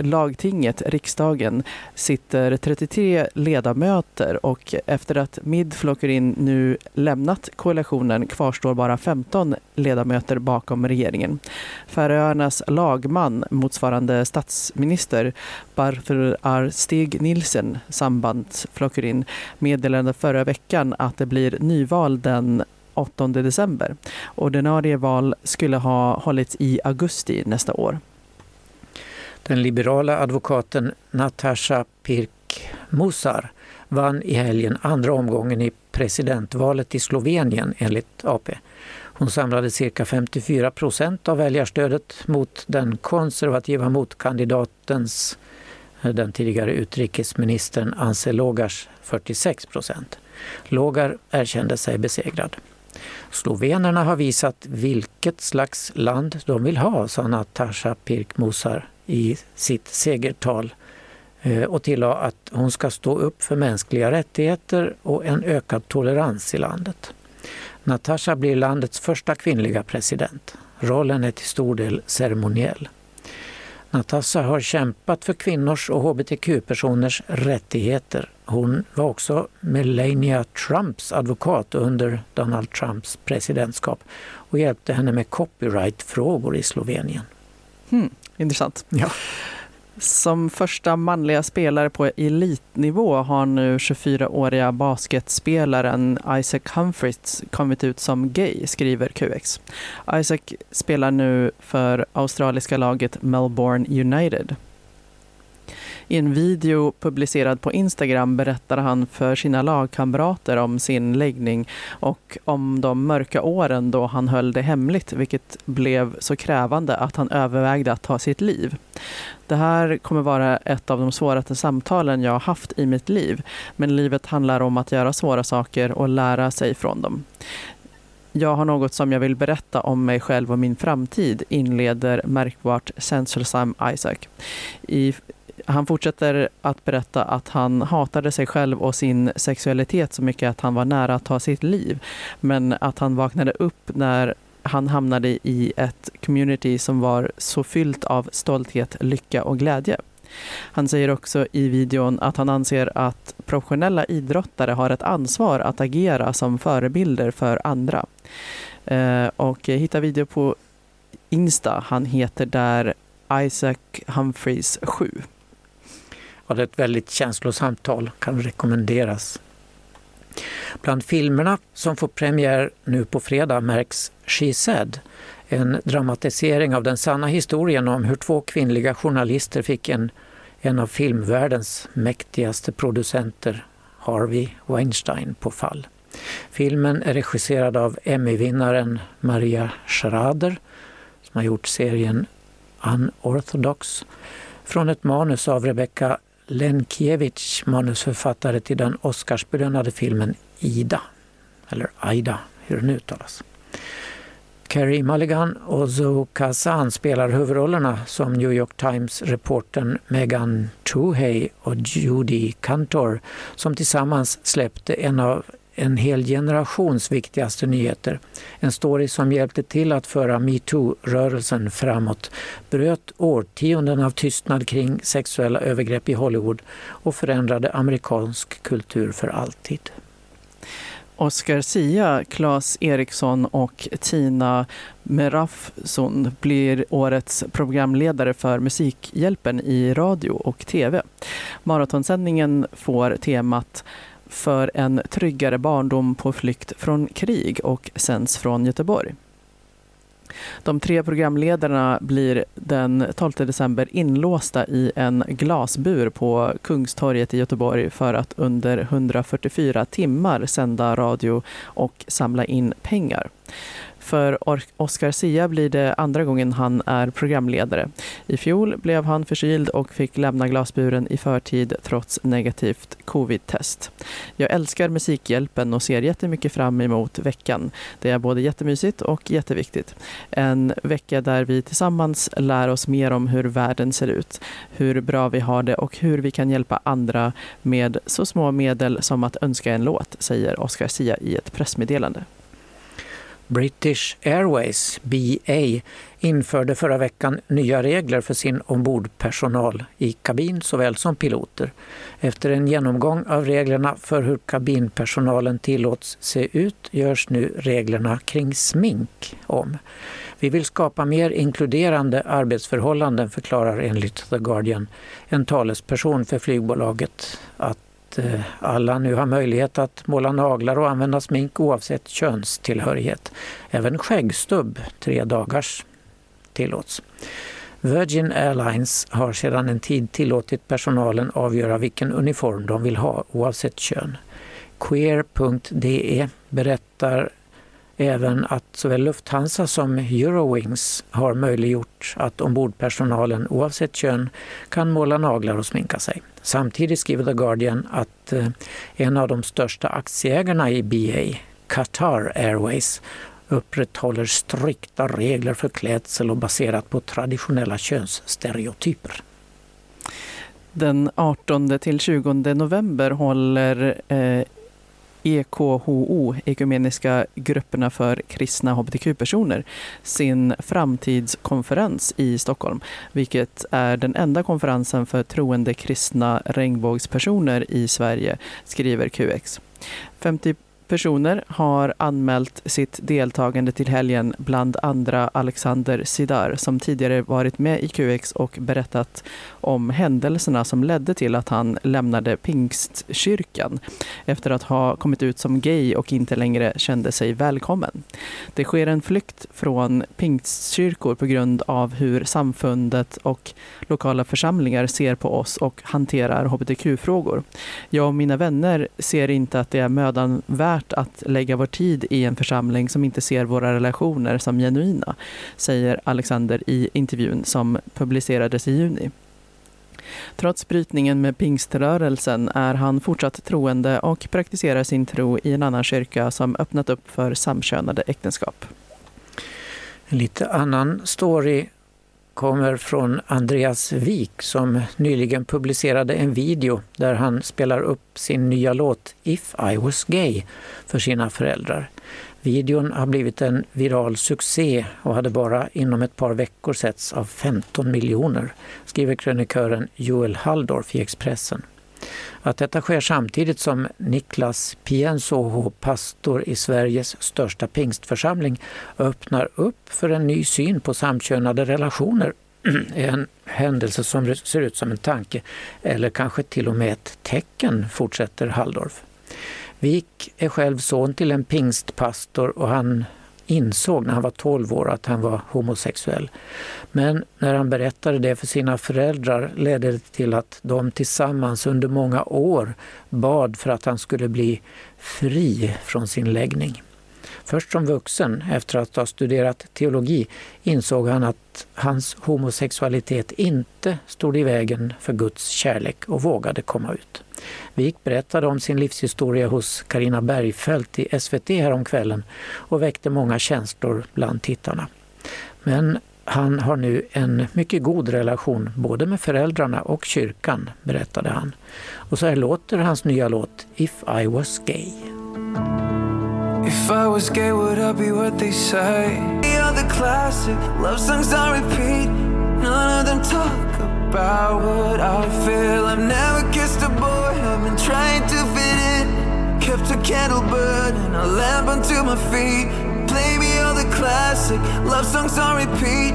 [0.00, 1.62] lagtinget, riksdagen,
[1.94, 10.88] sitter 33 ledamöter och efter att Midflockerin nu lämnat koalitionen kvarstår bara 15 ledamöter bakom
[10.88, 11.38] regeringen.
[11.86, 15.32] Färöarnas lagman, motsvarande statsminister
[15.74, 16.70] Barthur R.
[16.72, 19.24] Stig Nielsen, sambandsflockerin,
[19.58, 23.96] meddelade förra veckan att det blir nyval den 8 december.
[24.34, 27.98] Ordinarie val skulle ha hållits i augusti nästa år.
[29.48, 33.52] Den liberala advokaten Natasha Pirk Musar
[33.88, 38.58] vann i helgen andra omgången i presidentvalet i Slovenien enligt AP.
[38.90, 45.38] Hon samlade cirka 54 procent av väljarstödet mot den konservativa motkandidatens,
[46.02, 50.18] eh, den tidigare utrikesministern Anse Logars 46 procent.
[50.64, 52.56] Logar erkände sig besegrad.
[53.30, 60.74] Slovenerna har visat vilket slags land de vill ha, sa Natasha Pirk-Musar i sitt segertal
[61.42, 66.54] eh, och tillade att hon ska stå upp för mänskliga rättigheter och en ökad tolerans
[66.54, 67.14] i landet.
[67.84, 70.54] Natasha blir landets första kvinnliga president.
[70.80, 72.88] Rollen är till stor del ceremoniell.
[73.90, 78.30] Natasha har kämpat för kvinnors och hbtq-personers rättigheter.
[78.44, 86.56] Hon var också Melania Trumps advokat under Donald Trumps presidentskap och hjälpte henne med copyrightfrågor
[86.56, 87.22] i Slovenien.
[87.90, 88.84] Hmm, intressant.
[88.88, 89.10] Ja.
[89.98, 98.32] Som första manliga spelare på elitnivå har nu 24-åriga basketspelaren Isaac Humphries kommit ut som
[98.32, 99.60] gay, skriver QX.
[100.14, 104.56] Isaac spelar nu för australiska laget Melbourne United.
[106.10, 112.38] I en video publicerad på Instagram berättar han för sina lagkamrater om sin läggning och
[112.44, 117.30] om de mörka åren då han höll det hemligt, vilket blev så krävande att han
[117.30, 118.76] övervägde att ta sitt liv.
[119.46, 123.42] Det här kommer vara ett av de svåraste samtalen jag har haft i mitt liv,
[123.76, 127.24] men livet handlar om att göra svåra saker och lära sig från dem.
[128.32, 132.90] Jag har något som jag vill berätta om mig själv och min framtid, inleder märkbart
[132.96, 134.16] Sensorsam Isaac.
[134.88, 135.14] I
[135.68, 140.60] han fortsätter att berätta att han hatade sig själv och sin sexualitet så mycket att
[140.60, 141.98] han var nära att ta sitt liv.
[142.40, 148.04] Men att han vaknade upp när han hamnade i ett community som var så fyllt
[148.04, 149.96] av stolthet, lycka och glädje.
[150.50, 155.80] Han säger också i videon att han anser att professionella idrottare har ett ansvar att
[155.80, 158.06] agera som förebilder för andra.
[158.84, 160.56] Eh, och hitta video på
[161.30, 161.84] Insta.
[161.86, 162.94] Han heter där
[163.30, 163.76] Isaac
[164.06, 165.10] Humphreys 7
[166.48, 169.40] var det ett väldigt känslosamt tal, kan rekommenderas.
[170.82, 175.00] Bland filmerna som får premiär nu på fredag märks She Said,
[175.48, 180.10] en dramatisering av den sanna historien om hur två kvinnliga journalister fick en,
[180.60, 183.66] en av filmvärldens mäktigaste producenter,
[183.98, 185.86] Harvey Weinstein, på fall.
[186.50, 190.58] Filmen är regisserad av Emmy-vinnaren Maria Schrader
[191.22, 192.26] som har gjort serien
[192.82, 194.06] Unorthodox
[194.64, 196.18] från ett manus av Rebecca
[196.50, 201.00] Lenkiewicz, manusförfattare till den Oscarsbelönade filmen Ida,
[201.68, 203.42] eller Aida, hur den uttalas.
[204.68, 212.52] Carrie Mulligan och Zoe Kazan spelar huvudrollerna som New York Times-reportern Megan Toohey och Judy
[212.52, 213.20] Cantor
[213.56, 215.44] som tillsammans släppte en av
[215.78, 218.20] en hel generations viktigaste nyheter.
[218.60, 222.30] En story som hjälpte till att föra metoo-rörelsen framåt,
[222.70, 229.90] bröt årtionden av tystnad kring sexuella övergrepp i Hollywood och förändrade amerikansk kultur för alltid.
[231.16, 234.66] Oscar Sia, Claes Eriksson och Tina
[235.02, 241.02] Merafsson blir årets programledare för Musikhjälpen i radio och tv.
[241.64, 243.84] Maratonsändningen får temat
[244.38, 249.14] för en tryggare barndom på flykt från krig och sänds från Göteborg.
[250.62, 257.90] De tre programledarna blir den 12 december inlåsta i en glasbur på Kungstorget i Göteborg
[257.90, 263.28] för att under 144 timmar sända radio och samla in pengar.
[264.08, 264.38] För
[264.76, 267.88] Oscar Sia blir det andra gången han är programledare.
[268.26, 273.90] I fjol blev han förkyld och fick lämna glasburen i förtid trots negativt covid-test.
[274.36, 277.70] Jag älskar Musikhjälpen och ser jättemycket fram emot veckan.
[278.00, 279.94] Det är både jättemysigt och jätteviktigt.
[280.30, 284.40] En vecka där vi tillsammans lär oss mer om hur världen ser ut,
[284.70, 289.02] hur bra vi har det och hur vi kan hjälpa andra med så små medel
[289.02, 292.24] som att önska en låt, säger Oscar Sia i ett pressmeddelande.
[293.48, 295.80] British Airways, BA,
[296.20, 301.72] införde förra veckan nya regler för sin ombordpersonal i kabin såväl som piloter.
[302.20, 308.54] Efter en genomgång av reglerna för hur kabinpersonalen tillåts se ut görs nu reglerna kring
[308.54, 309.78] smink om.
[310.38, 314.88] Vi vill skapa mer inkluderande arbetsförhållanden, förklarar enligt The Guardian
[315.28, 321.20] en talesperson för flygbolaget att Eh, alla nu har möjlighet att måla naglar och använda
[321.20, 323.32] smink oavsett könstillhörighet.
[323.70, 325.84] Även skäggstubb, tre dagars,
[326.52, 327.02] tillåts.
[327.80, 333.78] Virgin Airlines har sedan en tid tillåtit personalen avgöra vilken uniform de vill ha oavsett
[333.78, 334.16] kön.
[334.78, 337.30] Queer.de berättar
[337.98, 344.30] även att såväl Lufthansa som Eurowings har möjliggjort att ombordpersonalen oavsett kön
[344.68, 346.22] kan måla naglar och sminka sig.
[346.42, 348.48] Samtidigt skriver The Guardian att eh,
[348.96, 353.02] en av de största aktieägarna i BA, Qatar Airways,
[353.48, 359.22] upprätthåller strikta regler för klädsel och baserat på traditionella könsstereotyper.
[360.72, 364.44] Den 18 till 20 november håller eh,
[365.28, 369.64] EKHO, Ekumeniska grupperna för kristna hbtq-personer,
[370.02, 372.80] sin framtidskonferens i Stockholm,
[373.12, 379.60] vilket är den enda konferensen för troende kristna regnbågspersoner i Sverige, skriver QX.
[380.20, 380.54] 50
[380.88, 387.82] personer har anmält sitt deltagande till helgen, bland andra Alexander Sidar som tidigare varit med
[387.82, 393.78] i QX och berättat om händelserna som ledde till att han lämnade Pingstkyrkan
[394.24, 398.02] efter att ha kommit ut som gay och inte längre kände sig välkommen.
[398.54, 405.14] Det sker en flykt från pingstkyrkor på grund av hur samfundet och lokala församlingar ser
[405.14, 407.42] på oss och hanterar hbtq-frågor.
[407.90, 412.04] Jag och mina vänner ser inte att det är mödan värt att lägga vår tid
[412.10, 415.16] i en församling som inte ser våra relationer som genuina,
[415.56, 419.10] säger Alexander i intervjun som publicerades i juni.
[420.36, 425.84] Trots brytningen med pingströrelsen är han fortsatt troende och praktiserar sin tro i en annan
[425.84, 428.64] kyrka som öppnat upp för samkönade äktenskap.
[430.08, 431.66] En lite annan story
[432.38, 438.72] kommer från Andreas Wik som nyligen publicerade en video där han spelar upp sin nya
[438.72, 440.42] låt If I was gay
[440.86, 441.90] för sina föräldrar.
[442.40, 447.24] Videon har blivit en viral succé och hade bara inom ett par veckor setts av
[447.24, 448.52] 15 miljoner,
[448.84, 451.62] skriver krönikören Joel Halldorf i Expressen.
[452.42, 458.60] Att detta sker samtidigt som Niklas Piensoho, pastor i Sveriges största pingstförsamling,
[458.98, 462.32] öppnar upp för en ny syn på samkönade relationer
[462.94, 465.42] är en händelse som ser ut som en tanke
[465.82, 469.02] eller kanske till och med ett tecken, fortsätter Halldorf.
[469.78, 473.04] Wik är själv son till en pingstpastor och han
[473.50, 476.30] insåg när han var 12 år att han var homosexuell.
[476.92, 481.88] Men när han berättade det för sina föräldrar ledde det till att de tillsammans under
[481.88, 482.74] många år
[483.08, 484.60] bad för att han skulle bli
[484.98, 486.82] fri från sin läggning.
[487.44, 490.26] Först som vuxen, efter att ha studerat teologi,
[490.62, 496.92] insåg han att hans homosexualitet inte stod i vägen för Guds kärlek och vågade komma
[496.92, 497.22] ut.
[497.74, 504.04] Wik berättade om sin livshistoria hos Karina Bergfeldt i SVT häromkvällen och väckte många känslor
[504.14, 504.88] bland tittarna.
[505.62, 511.54] Men han har nu en mycket god relation både med föräldrarna och kyrkan, berättade han.
[511.94, 514.92] Och så här låter hans nya låt If I was gay.
[516.66, 519.08] If I was gay, would I be what they say?
[519.42, 522.37] The other classic love songs on repeat.
[522.68, 525.86] None of them talk about what I feel.
[525.86, 529.06] I've never kissed a boy, I've been trying to fit in.
[529.66, 532.68] Kept a candle burning, a lamp unto my feet.
[533.08, 536.14] Play me all the classic love songs on repeat.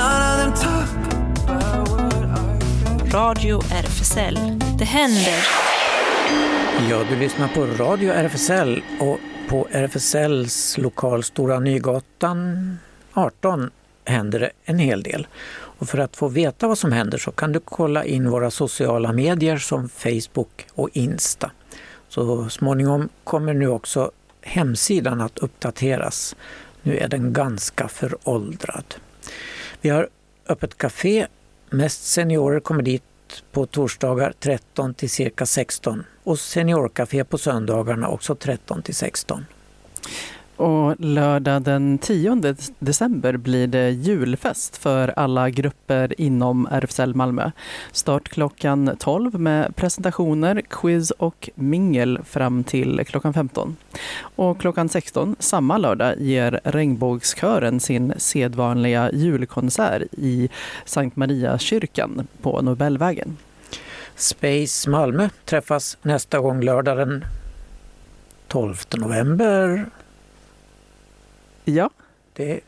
[0.00, 0.88] None of them talk
[1.44, 2.58] about what I
[3.04, 3.20] feel.
[3.20, 4.38] Radio RFSL.
[4.78, 5.38] Det händer.
[6.90, 12.78] Ja, du lyssnar på Radio RFSL och på RFSLs lokal Stora Nygatan
[13.12, 13.70] 18
[14.04, 15.26] händer det en hel del.
[15.80, 19.12] Och för att få veta vad som händer så kan du kolla in våra sociala
[19.12, 21.50] medier som Facebook och Insta.
[22.08, 24.10] Så småningom kommer nu också
[24.42, 26.36] hemsidan att uppdateras.
[26.82, 28.94] Nu är den ganska föråldrad.
[29.80, 30.08] Vi har
[30.48, 31.26] öppet café.
[31.70, 33.02] Mest seniorer kommer dit
[33.52, 39.46] på torsdagar 13 till cirka 16 och seniorkafé på söndagarna också 13 till 16.
[40.60, 47.50] Och lördag den 10 december blir det julfest för alla grupper inom RFSL Malmö.
[47.92, 53.76] Start klockan 12 med presentationer, quiz och mingel fram till klockan 15.
[54.20, 60.48] Och klockan 16 samma lördag ger Regnbågskören sin sedvanliga julkonsert i
[60.84, 63.36] Sankt Maria kyrkan på Nobelvägen.
[64.16, 67.24] Space Malmö träffas nästa gång lördag den
[68.48, 69.86] 12 november.
[71.74, 71.90] Ja,
[72.32, 72.60] Det,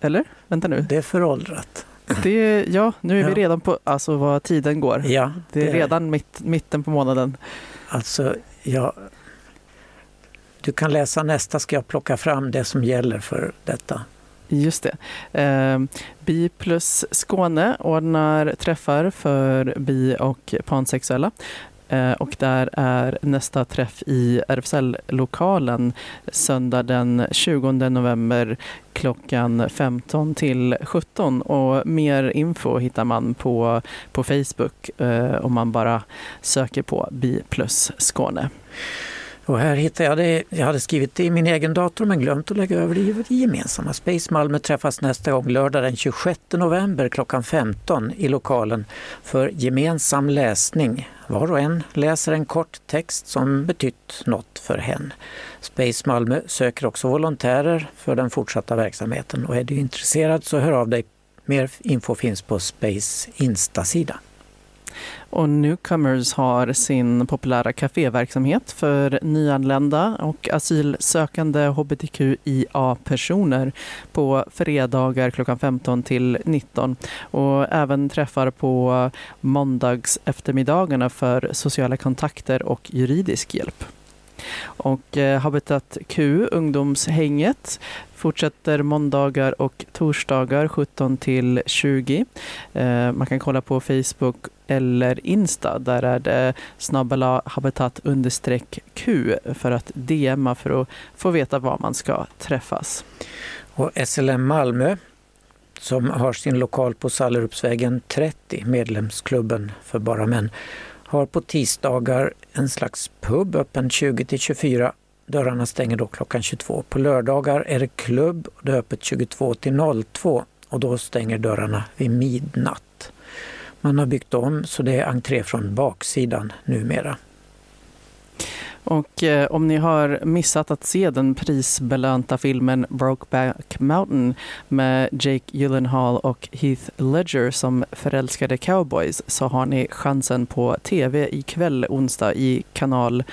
[0.00, 0.24] eller?
[0.48, 0.80] Vänta nu.
[0.88, 1.86] det är föråldrat.
[2.22, 3.36] Det, ja, nu är vi Ja.
[3.36, 5.02] redan på alltså, vad tiden går.
[5.06, 7.36] Ja, Det är redan mitt, mitten på månaden.
[7.88, 8.92] Alltså, ja,
[10.60, 14.00] du kan läsa nästa ska jag plocka fram det som gäller för detta.
[14.48, 14.86] Just
[15.32, 15.42] det.
[15.42, 15.78] Eh,
[16.24, 21.30] Bi plus Skåne ordnar träffar för bi och pansexuella.
[21.88, 25.92] Eh, och där är nästa träff i RFSL-lokalen
[26.32, 28.56] söndag den 20 november
[28.92, 31.42] klockan 15 till 17.
[31.42, 33.82] Och mer info hittar man på,
[34.12, 36.02] på Facebook eh, om man bara
[36.40, 38.50] söker på Bi plus Skåne.
[39.46, 40.42] Och här hittade jag det.
[40.48, 43.12] Jag hade skrivit det i min egen dator men glömt att lägga över det i
[43.12, 43.92] det gemensamma.
[43.92, 48.84] Space Malmö träffas nästa gång lördag den 26 november klockan 15 i lokalen
[49.22, 51.08] för gemensam läsning.
[51.26, 55.12] Var och en läser en kort text som betytt något för hen.
[55.60, 60.72] Space Malmö söker också volontärer för den fortsatta verksamheten och är du intresserad så hör
[60.72, 61.04] av dig.
[61.44, 64.20] Mer info finns på Space Insta-sida.
[65.30, 73.72] Och Newcomers har sin populära kaféverksamhet för nyanlända och asylsökande hbtqia-personer
[74.12, 79.10] på fredagar klockan 15 till 19 och även träffar på
[79.40, 83.84] måndags eftermiddagarna för sociala kontakter och juridisk hjälp.
[84.64, 87.80] Och eh, Habitat Q, ungdomshänget,
[88.14, 92.24] fortsätter måndagar och torsdagar 17 till 20.
[92.72, 95.78] Eh, man kan kolla på Facebook eller Insta.
[95.78, 101.78] Där är det snabbala habitat understreck Q för att DMa för att få veta var
[101.80, 103.04] man ska träffas.
[103.74, 104.96] Och SLM Malmö
[105.80, 110.50] som har sin lokal på Sallerupsvägen 30, medlemsklubben för bara män,
[111.06, 114.92] har på tisdagar en slags pub öppen 20 till 24.
[115.26, 116.84] Dörrarna stänger då klockan 22.
[116.88, 119.80] På lördagar är det klubb och det är öppet 22 till
[120.12, 123.12] 02 och då stänger dörrarna vid midnatt.
[123.80, 127.16] Man har byggt om så det är entré från baksidan numera.
[128.86, 134.34] Och eh, om ni har missat att se den prisbelönta filmen Brokeback Mountain
[134.68, 141.28] med Jake Gyllenhaal och Heath Ledger som förälskade cowboys så har ni chansen på tv
[141.32, 143.24] ikväll onsdag i kanal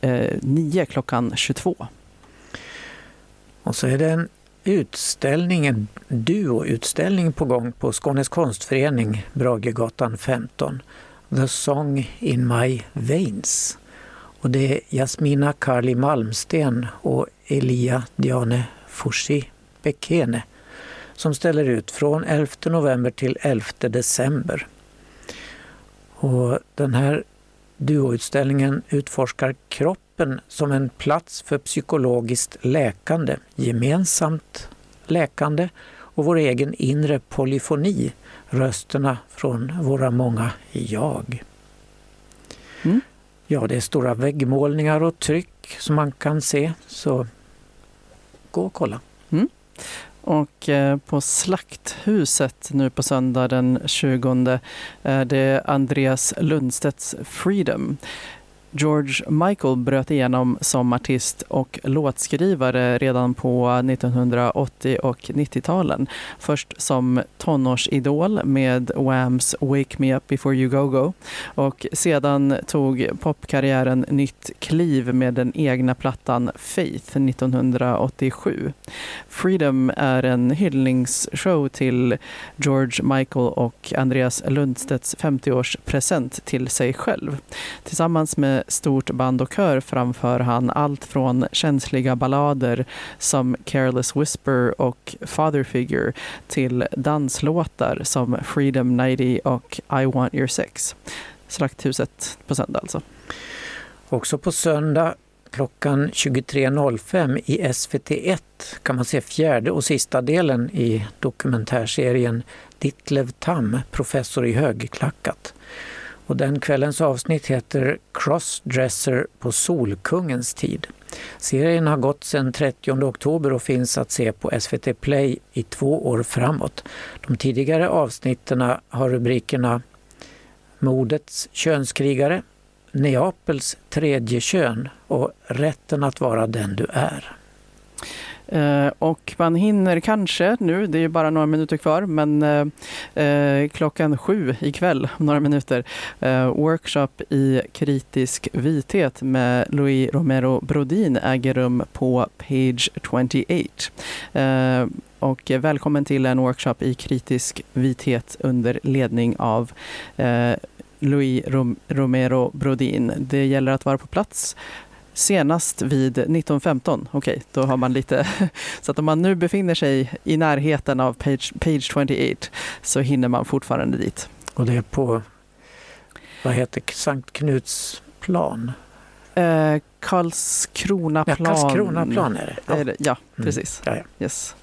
[0.00, 1.86] eh, 9 klockan 22.
[3.62, 4.28] Och så är det en
[4.64, 10.82] utställning, en duoutställning på gång på Skånes konstförening, Bragegatan 15.
[11.36, 13.78] The Song in My Veins.
[14.44, 19.50] Och det är Jasmina Karli Malmsten och Elia Diane Forsi
[19.82, 20.42] Bekene
[21.14, 24.66] som ställer ut från 11 november till 11 december.
[26.14, 27.24] Och den här
[27.76, 34.68] duoutställningen utforskar kroppen som en plats för psykologiskt läkande, gemensamt
[35.06, 38.12] läkande och vår egen inre polyfoni,
[38.46, 41.42] rösterna från våra många jag.
[42.82, 43.00] Mm.
[43.46, 47.26] Ja, det är stora väggmålningar och tryck som man kan se, så
[48.50, 49.00] gå och kolla.
[49.30, 49.48] Mm.
[50.20, 54.58] Och eh, på Slakthuset nu på söndag den 20 eh,
[55.02, 57.96] är det Andreas Lundstedts Freedom.
[58.76, 66.06] George Michael bröt igenom som artist och låtskrivare redan på 1980 och 90-talen.
[66.38, 71.12] Först som tonårsidol med Whams Wake Me Up Before You Go Go
[71.44, 78.72] och sedan tog popkarriären nytt kliv med den egna plattan Faith 1987.
[79.28, 82.16] Freedom är en hyllningsshow till
[82.56, 87.36] George Michael och Andreas Lundstedts 50-årspresent till sig själv.
[87.84, 92.84] Tillsammans med stort band och kör framför han allt från känsliga ballader
[93.18, 96.12] som Careless Whisper och Father Figure
[96.46, 100.96] till danslåtar som Freedom 90 och I Want Your Sex.
[101.48, 103.00] Slakthuset på söndag alltså.
[104.08, 105.14] Också på söndag
[105.50, 108.38] klockan 23.05 i SVT1
[108.82, 112.42] kan man se fjärde och sista delen i dokumentärserien
[112.78, 115.54] Ditlev Tam, professor i högklackat.
[116.26, 120.86] Och den kvällens avsnitt heter Crossdresser på Solkungens tid.
[121.38, 126.06] Serien har gått sedan 30 oktober och finns att se på SVT Play i två
[126.06, 126.84] år framåt.
[127.26, 129.82] De tidigare avsnitten har rubrikerna
[130.78, 132.42] Modets könskrigare,
[132.92, 137.36] Neapels tredje kön och Rätten att vara den du är.
[138.48, 143.68] Eh, och man hinner kanske nu, det är bara några minuter kvar, men eh, eh,
[143.68, 145.84] klockan sju ikväll, några minuter,
[146.54, 154.88] workshop i kritisk vithet med Louis Romero Brodin äger rum på Page 28.
[155.18, 159.72] och välkommen till en workshop i kritisk vithet under ledning av
[160.98, 161.44] Louis
[161.88, 163.12] Romero Brodin.
[163.16, 164.56] Det gäller att vara på plats
[165.14, 167.08] senast vid 1915.
[167.10, 168.26] Okej, då har man lite...
[168.80, 172.46] Så att om man nu befinner sig i närheten av page, page 28
[172.82, 174.28] så hinner man fortfarande dit.
[174.54, 175.22] Och det är på,
[176.44, 178.72] vad heter Sankt Knutsplan?
[179.34, 181.36] Eh, Karlskronaplan.
[181.38, 182.56] Ja, Karlskronaplan är det.
[182.66, 182.96] Ja, är det.
[182.98, 183.46] ja Mm.
[183.46, 183.82] precis.
[183.84, 184.02] Ja, ja.
[184.18, 184.56] Yes.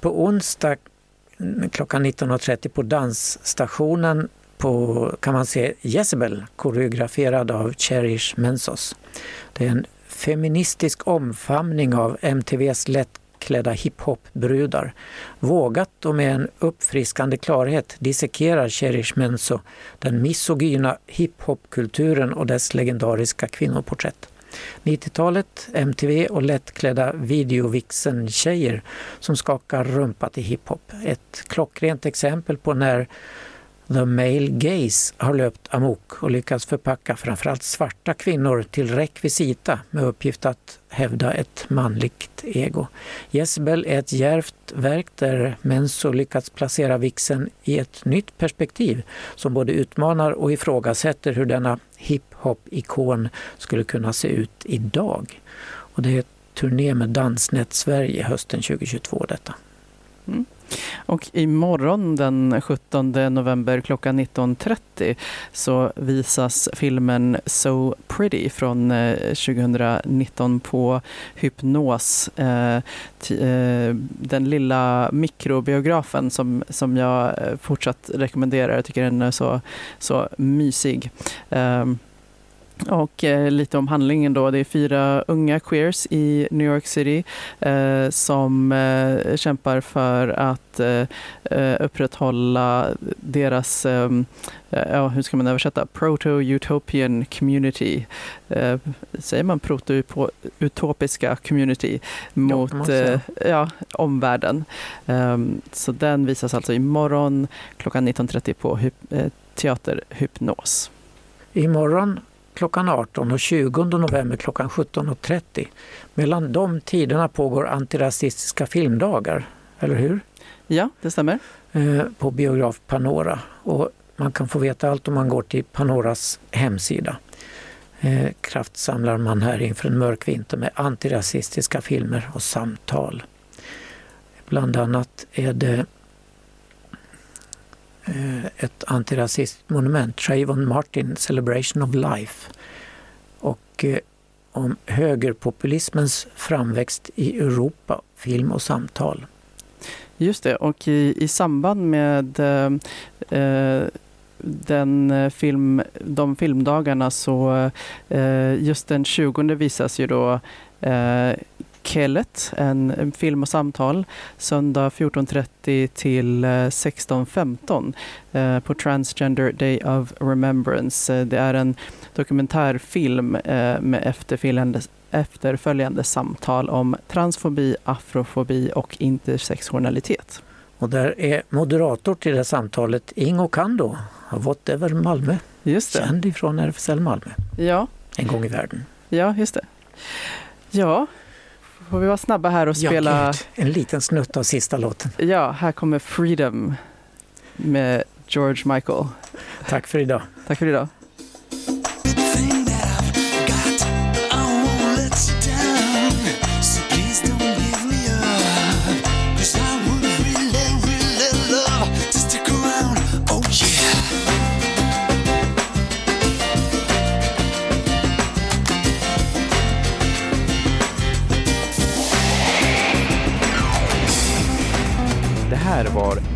[0.00, 0.76] På onsdag
[1.40, 4.28] mm, klockan 19.30 på dansstationen
[4.62, 8.96] på, kan man se Jezebel koreograferad av Cherish Mensos.
[9.52, 14.94] Det är en feministisk omfamning av MTVs lättklädda hiphop-brudar.
[15.40, 19.60] Vågat och med en uppfriskande klarhet dissekerar Cherish Menso
[19.98, 24.28] den misogyna hiphopkulturen och dess legendariska kvinnoporträtt.
[24.82, 28.82] 90-talet, MTV och lättklädda videovixen-tjejer
[29.20, 30.92] som skakar rumpa till hiphop.
[31.04, 33.08] Ett klockrent exempel på när
[33.86, 40.04] the male gaze har löpt amok och lyckats förpacka framförallt svarta kvinnor till rekvisita med
[40.04, 42.86] uppgift att hävda ett manligt ego.
[43.30, 49.02] Jezebel är ett djärvt verk där Menso lyckats placera vixen i ett nytt perspektiv
[49.36, 53.28] som både utmanar och ifrågasätter hur denna hiphop-ikon
[53.58, 55.40] skulle kunna se ut idag.
[55.64, 56.24] Och det är
[56.54, 59.54] turné med Dansnät Sverige hösten 2022 detta.
[60.26, 60.44] Mm.
[60.96, 65.16] Och imorgon den 17 november klockan 19.30
[65.52, 71.00] så visas filmen So Pretty från eh, 2019 på
[71.34, 72.30] Hypnos.
[72.36, 72.76] Eh,
[73.30, 78.74] eh, den lilla mikrobiografen som, som jag fortsatt rekommenderar.
[78.74, 79.60] Jag tycker den är så,
[79.98, 81.10] så mysig.
[81.50, 81.98] Ehm,
[82.88, 84.50] Ehm, och eh, lite om handlingen då.
[84.50, 87.24] Det är fyra unga queers i New York City
[87.60, 91.06] eh, som eh, kämpar för att eh,
[91.44, 94.10] eh, upprätthålla deras, eh,
[94.70, 98.06] ja, hur ska man översätta, proto-utopian community.
[98.48, 98.78] Eh,
[99.18, 101.98] säger man proto-utopiska community
[102.34, 102.72] mot
[103.46, 104.64] ja, omvärlden.
[105.06, 110.90] Ehm, så den visas alltså imorgon klockan 19.30 på hyp- eh, Teater Hypnos.
[111.52, 112.20] Imorgon
[112.62, 115.68] klockan 18 och 20 november klockan 17.30.
[116.14, 119.48] Mellan de tiderna pågår antirasistiska filmdagar,
[119.78, 120.20] eller hur?
[120.66, 121.38] Ja, det stämmer.
[121.72, 123.38] Eh, på biograf Panora.
[123.62, 127.16] Och man kan få veta allt om man går till Panoras hemsida.
[128.00, 133.22] Eh, kraftsamlar man här inför en mörk vinter med antirasistiska filmer och samtal.
[134.48, 135.86] Bland annat är det
[138.04, 142.50] Eh, ett antirasistmonument, Trayvon Martin Celebration of Life.
[143.38, 143.98] Och eh,
[144.52, 149.26] om högerpopulismens framväxt i Europa, film och samtal.
[150.16, 152.72] Just det, och i, i samband med eh,
[153.38, 153.88] eh
[154.44, 157.70] den film, de filmdagarna så
[158.08, 160.40] eh, just den 20 visas ju då
[160.80, 161.32] eh,
[161.82, 164.06] Kellet, en, en film och samtal,
[164.36, 167.92] söndag 14.30 till eh, 16.15
[168.32, 171.14] eh, på Transgender Day of Remembrance.
[171.14, 171.74] Eh, Det är en
[172.14, 174.80] dokumentärfilm eh, med efterföljande,
[175.10, 180.42] efterföljande samtal om transfobi, afrofobi och intersektionalitet.
[180.78, 183.96] Och där är moderator till det här samtalet Ingo Kando
[184.30, 185.98] Whatever Malmö, Just det.
[185.98, 187.86] känd ifrån RFSL Malmö Ja,
[188.18, 188.84] en gång i världen.
[189.08, 189.60] ja just det.
[190.70, 191.06] Ja,
[191.92, 193.26] får vi vara snabba här och spela...
[193.26, 195.10] Ja, en liten snutt av sista låten.
[195.16, 196.74] Ja, här kommer Freedom
[197.56, 199.04] med George Michael.
[199.68, 200.22] Tack för idag.
[200.46, 200.88] Tack för idag.